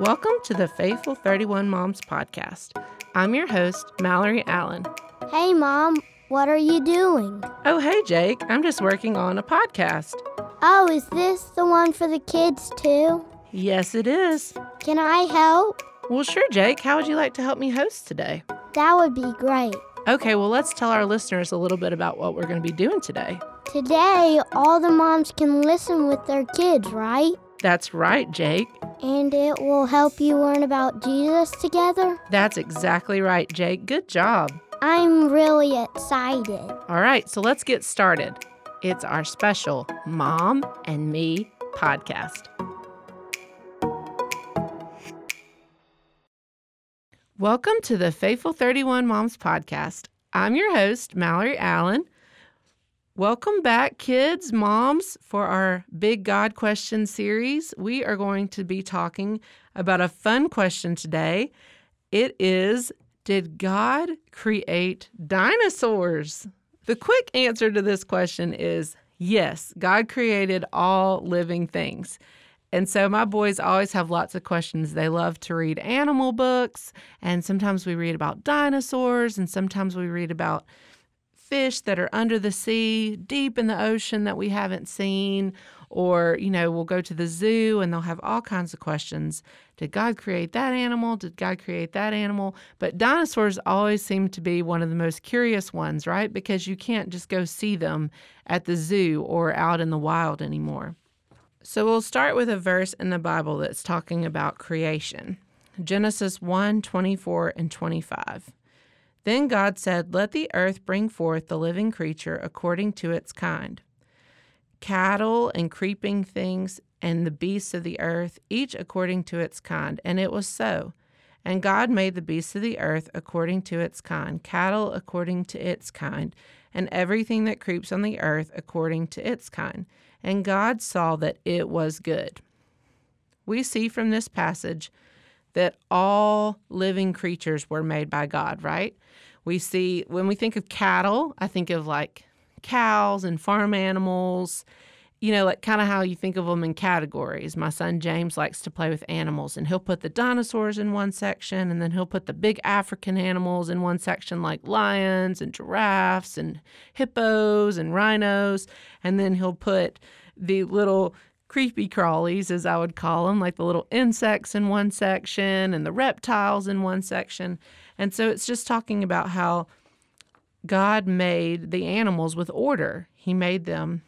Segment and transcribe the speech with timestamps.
[0.00, 2.82] Welcome to the Faithful 31 Moms podcast.
[3.14, 4.86] I'm your host, Mallory Allen.
[5.30, 7.44] Hey, Mom, what are you doing?
[7.66, 8.40] Oh, hey, Jake.
[8.48, 10.14] I'm just working on a podcast.
[10.62, 13.22] Oh, is this the one for the kids, too?
[13.52, 14.54] Yes, it is.
[14.78, 15.82] Can I help?
[16.08, 16.80] Well, sure, Jake.
[16.80, 18.42] How would you like to help me host today?
[18.72, 19.74] That would be great.
[20.08, 22.72] Okay, well, let's tell our listeners a little bit about what we're going to be
[22.72, 23.38] doing today.
[23.70, 27.34] Today, all the moms can listen with their kids, right?
[27.60, 28.68] That's right, Jake.
[29.02, 32.18] And it will help you learn about Jesus together?
[32.30, 33.84] That's exactly right, Jake.
[33.84, 34.50] Good job.
[34.80, 36.58] I'm really excited.
[36.88, 38.34] All right, so let's get started.
[38.82, 42.46] It's our special Mom and Me podcast.
[47.38, 50.06] Welcome to the Faithful 31 Moms podcast.
[50.32, 52.04] I'm your host, Mallory Allen.
[53.20, 57.74] Welcome back, kids, moms, for our Big God Question series.
[57.76, 59.40] We are going to be talking
[59.74, 61.52] about a fun question today.
[62.12, 62.90] It is
[63.24, 66.48] Did God create dinosaurs?
[66.86, 72.18] The quick answer to this question is yes, God created all living things.
[72.72, 74.94] And so my boys always have lots of questions.
[74.94, 80.06] They love to read animal books, and sometimes we read about dinosaurs, and sometimes we
[80.06, 80.64] read about
[81.50, 85.52] fish that are under the sea, deep in the ocean that we haven't seen.
[85.90, 89.42] Or, you know, we'll go to the zoo and they'll have all kinds of questions.
[89.76, 91.16] Did God create that animal?
[91.16, 92.54] Did God create that animal?
[92.78, 96.32] But dinosaurs always seem to be one of the most curious ones, right?
[96.32, 98.12] Because you can't just go see them
[98.46, 100.94] at the zoo or out in the wild anymore.
[101.62, 105.38] So we'll start with a verse in the Bible that's talking about creation.
[105.82, 108.52] Genesis 1 24 and 25.
[109.24, 113.82] Then God said, Let the earth bring forth the living creature according to its kind
[114.80, 120.00] cattle and creeping things and the beasts of the earth, each according to its kind.
[120.04, 120.92] And it was so.
[121.44, 125.58] And God made the beasts of the earth according to its kind, cattle according to
[125.58, 126.34] its kind,
[126.74, 129.86] and everything that creeps on the earth according to its kind.
[130.22, 132.40] And God saw that it was good.
[133.46, 134.92] We see from this passage
[135.54, 138.96] that all living creatures were made by God, right?
[139.44, 142.24] We see, when we think of cattle, I think of like
[142.62, 144.64] cows and farm animals,
[145.20, 147.56] you know, like kind of how you think of them in categories.
[147.56, 151.12] My son James likes to play with animals, and he'll put the dinosaurs in one
[151.12, 155.52] section, and then he'll put the big African animals in one section, like lions and
[155.52, 156.60] giraffes and
[156.94, 158.66] hippos and rhinos,
[159.04, 159.98] and then he'll put
[160.36, 161.14] the little
[161.50, 165.84] creepy crawlies, as I would call them, like the little insects in one section and
[165.84, 167.58] the reptiles in one section.
[167.98, 169.66] And so it's just talking about how
[170.64, 173.08] God made the animals with order.
[173.16, 174.02] He made them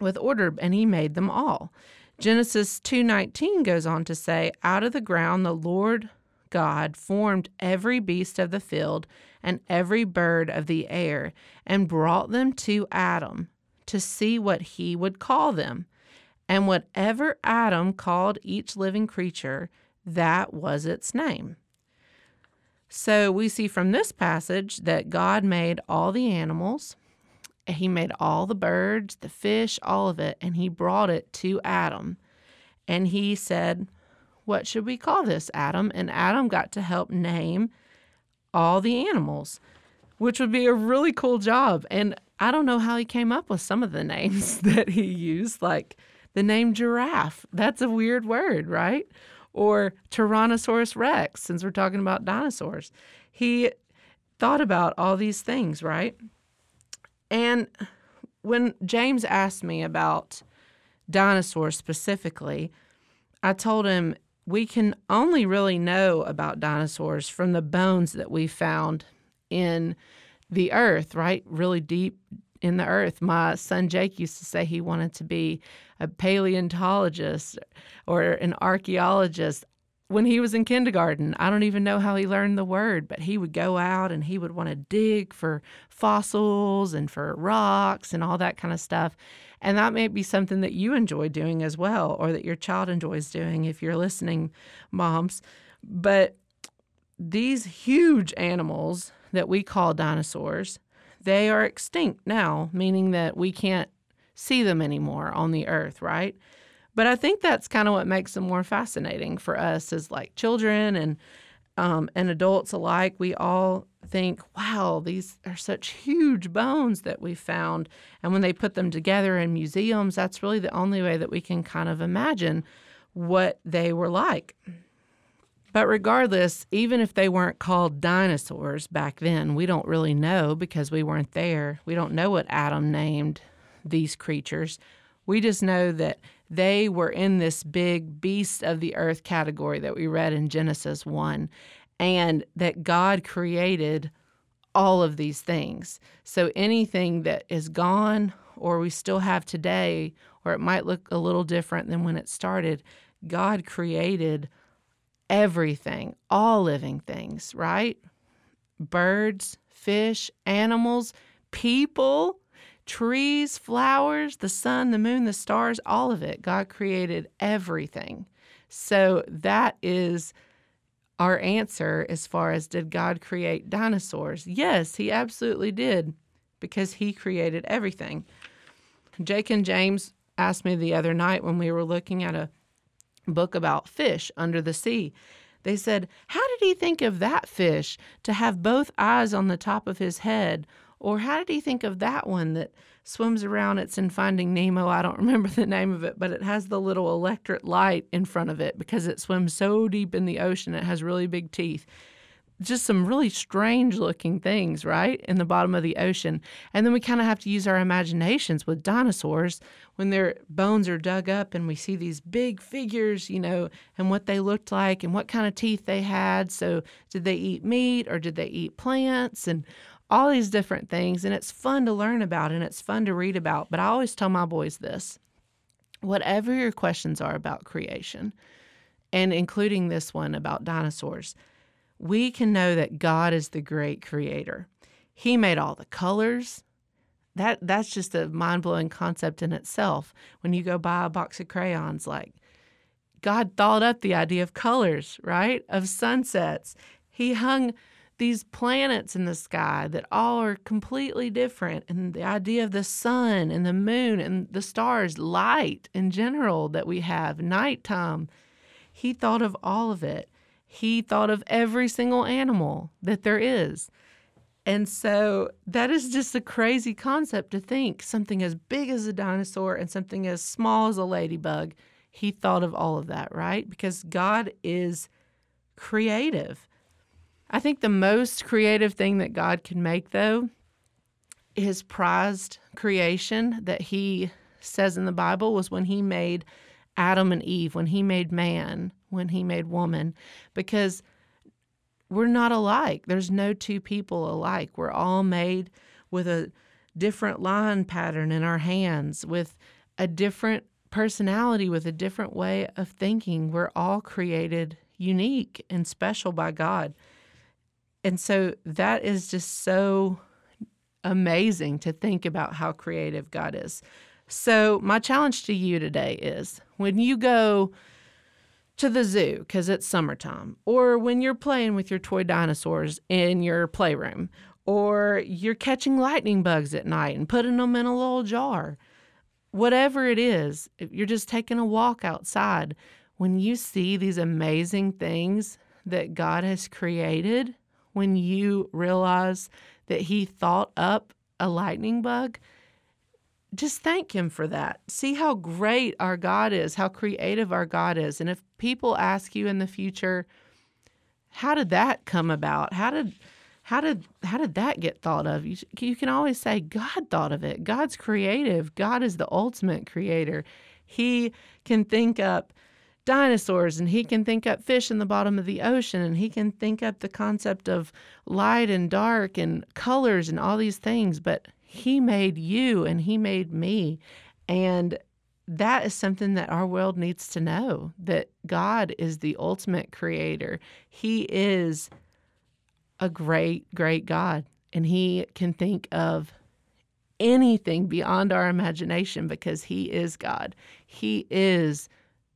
[0.00, 1.72] with order and he made them all.
[2.18, 6.10] Genesis 2:19 goes on to say, "Out of the ground the Lord
[6.50, 9.06] God formed every beast of the field
[9.44, 11.32] and every bird of the air
[11.64, 13.48] and brought them to Adam
[13.86, 15.86] to see what he would call them.
[16.48, 19.70] And whatever Adam called each living creature,
[20.04, 21.56] that was its name."
[22.96, 26.94] So we see from this passage that God made all the animals,
[27.66, 31.60] He made all the birds, the fish, all of it, and He brought it to
[31.64, 32.18] Adam.
[32.86, 33.88] And He said,
[34.44, 35.90] What should we call this, Adam?
[35.92, 37.70] And Adam got to help name
[38.54, 39.58] all the animals,
[40.18, 41.84] which would be a really cool job.
[41.90, 45.04] And I don't know how he came up with some of the names that he
[45.04, 45.96] used, like
[46.34, 47.46] the name giraffe.
[47.52, 49.06] That's a weird word, right?
[49.54, 52.90] or Tyrannosaurus rex, since we're talking about dinosaurs.
[53.30, 53.70] He
[54.38, 56.16] thought about all these things, right?
[57.30, 57.68] And
[58.42, 60.42] when James asked me about
[61.08, 62.72] dinosaurs specifically,
[63.42, 68.46] I told him we can only really know about dinosaurs from the bones that we
[68.46, 69.04] found
[69.48, 69.94] in
[70.50, 71.42] the earth, right?
[71.46, 72.18] Really deep
[72.64, 73.20] in the earth.
[73.20, 75.60] My son Jake used to say he wanted to be
[76.00, 77.58] a paleontologist
[78.06, 79.66] or an archaeologist
[80.08, 81.34] when he was in kindergarten.
[81.38, 84.24] I don't even know how he learned the word, but he would go out and
[84.24, 88.80] he would want to dig for fossils and for rocks and all that kind of
[88.80, 89.14] stuff.
[89.60, 92.88] And that may be something that you enjoy doing as well, or that your child
[92.88, 94.50] enjoys doing if you're listening,
[94.90, 95.42] moms.
[95.82, 96.36] But
[97.18, 100.78] these huge animals that we call dinosaurs,
[101.24, 103.90] they are extinct now, meaning that we can't
[104.34, 106.36] see them anymore on the earth, right?
[106.94, 110.34] But I think that's kind of what makes them more fascinating for us as like
[110.36, 111.16] children and
[111.76, 113.16] um, and adults alike.
[113.18, 117.88] We all think, wow, these are such huge bones that we found.
[118.22, 121.40] And when they put them together in museums, that's really the only way that we
[121.40, 122.62] can kind of imagine
[123.12, 124.54] what they were like.
[125.74, 130.92] But regardless, even if they weren't called dinosaurs back then, we don't really know because
[130.92, 131.80] we weren't there.
[131.84, 133.40] We don't know what Adam named
[133.84, 134.78] these creatures.
[135.26, 139.96] We just know that they were in this big beast of the earth category that
[139.96, 141.50] we read in Genesis 1,
[141.98, 144.12] and that God created
[144.76, 145.98] all of these things.
[146.22, 151.18] So anything that is gone or we still have today, or it might look a
[151.18, 152.80] little different than when it started,
[153.26, 154.48] God created
[155.30, 157.98] everything, all living things, right?
[158.78, 161.12] Birds, fish, animals,
[161.50, 162.38] people,
[162.86, 166.42] trees, flowers, the sun, the moon, the stars, all of it.
[166.42, 168.26] God created everything.
[168.68, 170.34] So that is
[171.18, 174.46] our answer as far as did God create dinosaurs?
[174.46, 176.12] Yes, he absolutely did
[176.60, 178.24] because he created everything.
[179.22, 182.50] Jake and James asked me the other night when we were looking at a
[183.26, 185.12] book about fish under the sea.
[185.62, 189.56] They said, How did he think of that fish to have both eyes on the
[189.56, 190.66] top of his head?
[191.00, 192.72] Or how did he think of that one that
[193.02, 193.78] swims around?
[193.78, 194.88] It's in Finding Nemo.
[194.88, 198.24] I don't remember the name of it, but it has the little electric light in
[198.24, 200.74] front of it because it swims so deep in the ocean.
[200.74, 201.86] It has really big teeth
[202.60, 206.40] just some really strange looking things, right, in the bottom of the ocean.
[206.72, 209.60] And then we kind of have to use our imaginations with dinosaurs
[209.96, 213.68] when their bones are dug up and we see these big figures, you know,
[213.98, 216.52] and what they looked like and what kind of teeth they had.
[216.52, 219.48] So, did they eat meat or did they eat plants?
[219.48, 219.64] And
[220.10, 221.24] all these different things.
[221.24, 223.70] And it's fun to learn about and it's fun to read about.
[223.70, 225.18] But I always tell my boys this
[226.00, 228.32] whatever your questions are about creation,
[229.12, 231.34] and including this one about dinosaurs
[231.98, 234.68] we can know that God is the great creator.
[235.12, 236.64] He made all the colors.
[237.36, 240.14] That that's just a mind-blowing concept in itself.
[240.40, 242.34] When you go buy a box of crayons like
[243.22, 245.64] God thought up the idea of colors, right?
[245.68, 246.76] Of sunsets.
[247.10, 247.72] He hung
[248.18, 252.84] these planets in the sky that all are completely different and the idea of the
[252.84, 258.28] sun and the moon and the stars, light in general that we have, nighttime.
[258.92, 260.28] He thought of all of it
[260.74, 263.90] he thought of every single animal that there is.
[264.66, 269.12] And so that is just a crazy concept to think something as big as a
[269.12, 271.74] dinosaur and something as small as a ladybug.
[272.10, 273.70] He thought of all of that, right?
[273.70, 275.08] Because God is
[275.76, 276.66] creative.
[277.50, 280.48] I think the most creative thing that God can make, though,
[281.54, 286.44] his prized creation that he says in the Bible was when he made
[286.96, 290.14] Adam and Eve, when he made man, when he made woman,
[290.54, 291.02] because
[292.10, 293.04] we're not alike.
[293.06, 294.76] There's no two people alike.
[294.76, 295.70] We're all made
[296.10, 296.52] with a
[296.96, 299.56] different line pattern in our hands, with
[299.98, 303.50] a different personality, with a different way of thinking.
[303.50, 306.94] We're all created unique and special by God.
[308.04, 310.20] And so that is just so
[311.02, 313.82] amazing to think about how creative God is.
[314.26, 317.72] So, my challenge to you today is when you go
[318.76, 323.42] to the zoo because it's summertime, or when you're playing with your toy dinosaurs in
[323.42, 324.28] your playroom,
[324.66, 328.78] or you're catching lightning bugs at night and putting them in a little jar,
[329.50, 332.74] whatever it is, if you're just taking a walk outside,
[333.16, 337.54] when you see these amazing things that God has created,
[337.92, 339.48] when you realize
[339.86, 342.38] that He thought up a lightning bug,
[343.54, 344.80] just thank him for that.
[344.88, 348.20] See how great our God is, how creative our God is.
[348.20, 350.26] And if people ask you in the future,
[351.30, 352.72] how did that come about?
[352.72, 353.14] How did
[353.62, 355.46] how did how did that get thought of?
[355.46, 357.64] You, you can always say God thought of it.
[357.64, 358.74] God's creative.
[358.74, 360.44] God is the ultimate creator.
[360.84, 361.32] He
[361.64, 362.52] can think up
[363.04, 366.28] dinosaurs and he can think up fish in the bottom of the ocean and he
[366.28, 367.92] can think up the concept of
[368.26, 373.18] light and dark and colors and all these things, but he made you and He
[373.18, 373.98] made me.
[374.48, 374.96] And
[375.48, 380.60] that is something that our world needs to know that God is the ultimate creator.
[380.88, 381.90] He is
[383.00, 386.32] a great, great God, and He can think of
[387.18, 390.54] anything beyond our imagination because He is God.
[390.86, 391.88] He is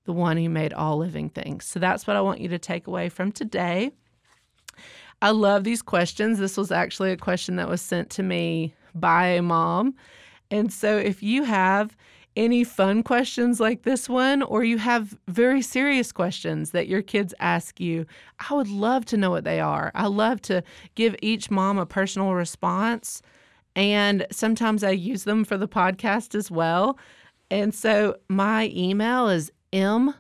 [0.05, 1.65] the one who made all living things.
[1.65, 3.93] So that's what I want you to take away from today.
[5.23, 6.41] I love these questions.
[6.41, 9.95] This was actually a question that was sent to me by a mom.
[10.51, 11.97] And so if you have
[12.37, 17.35] any fun questions like this one, or you have very serious questions that your kids
[17.41, 18.07] ask you,
[18.49, 19.91] I would love to know what they are.
[19.95, 20.63] I love to
[20.95, 23.23] give each mom a personal response.
[23.75, 26.99] And sometimes I use them for the podcast as well.
[27.51, 30.15] And so my email is m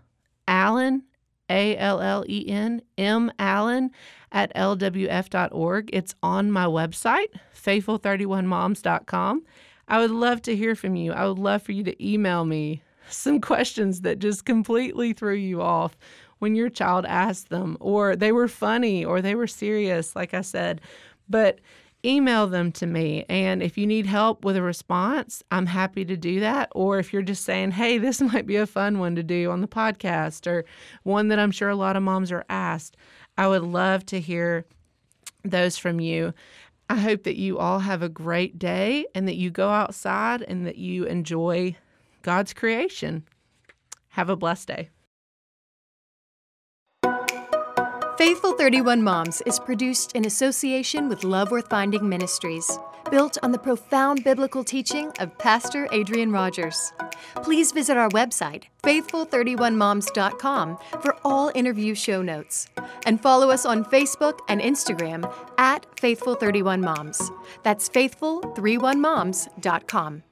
[0.49, 1.05] allen
[1.49, 3.90] A L L E N, M Allen
[4.33, 5.90] at lwf.org.
[5.93, 9.45] It's on my website, faithful31moms.com.
[9.88, 11.12] I would love to hear from you.
[11.12, 15.62] I would love for you to email me some questions that just completely threw you
[15.62, 15.97] off
[16.40, 20.43] when your child asked them, or they were funny, or they were serious, like I
[20.43, 20.81] said.
[21.28, 21.59] But
[22.05, 23.25] email them to me.
[23.28, 26.69] And if you need help with a response, I'm happy to do that.
[26.75, 29.61] Or if you're just saying, hey, this might be a fun one to do on
[29.61, 30.64] the podcast, or
[31.02, 32.97] one that I'm sure a lot of moms are asked,
[33.37, 34.67] I would love to hear
[35.45, 36.35] those from you.
[36.90, 40.67] I hope that you all have a great day and that you go outside and
[40.67, 41.76] that you enjoy
[42.23, 43.25] God's creation.
[44.09, 44.88] Have a blessed day.
[48.19, 52.69] Faithful 31 Moms is produced in association with Love Worth Finding Ministries,
[53.13, 56.93] built on the profound biblical teaching of Pastor Adrian Rogers.
[57.45, 62.67] Please visit our website, faithful31moms.com, for all interview show notes.
[63.07, 67.31] And follow us on Facebook and Instagram at Faithful31Moms.
[67.63, 70.23] That's faithful31moms.com.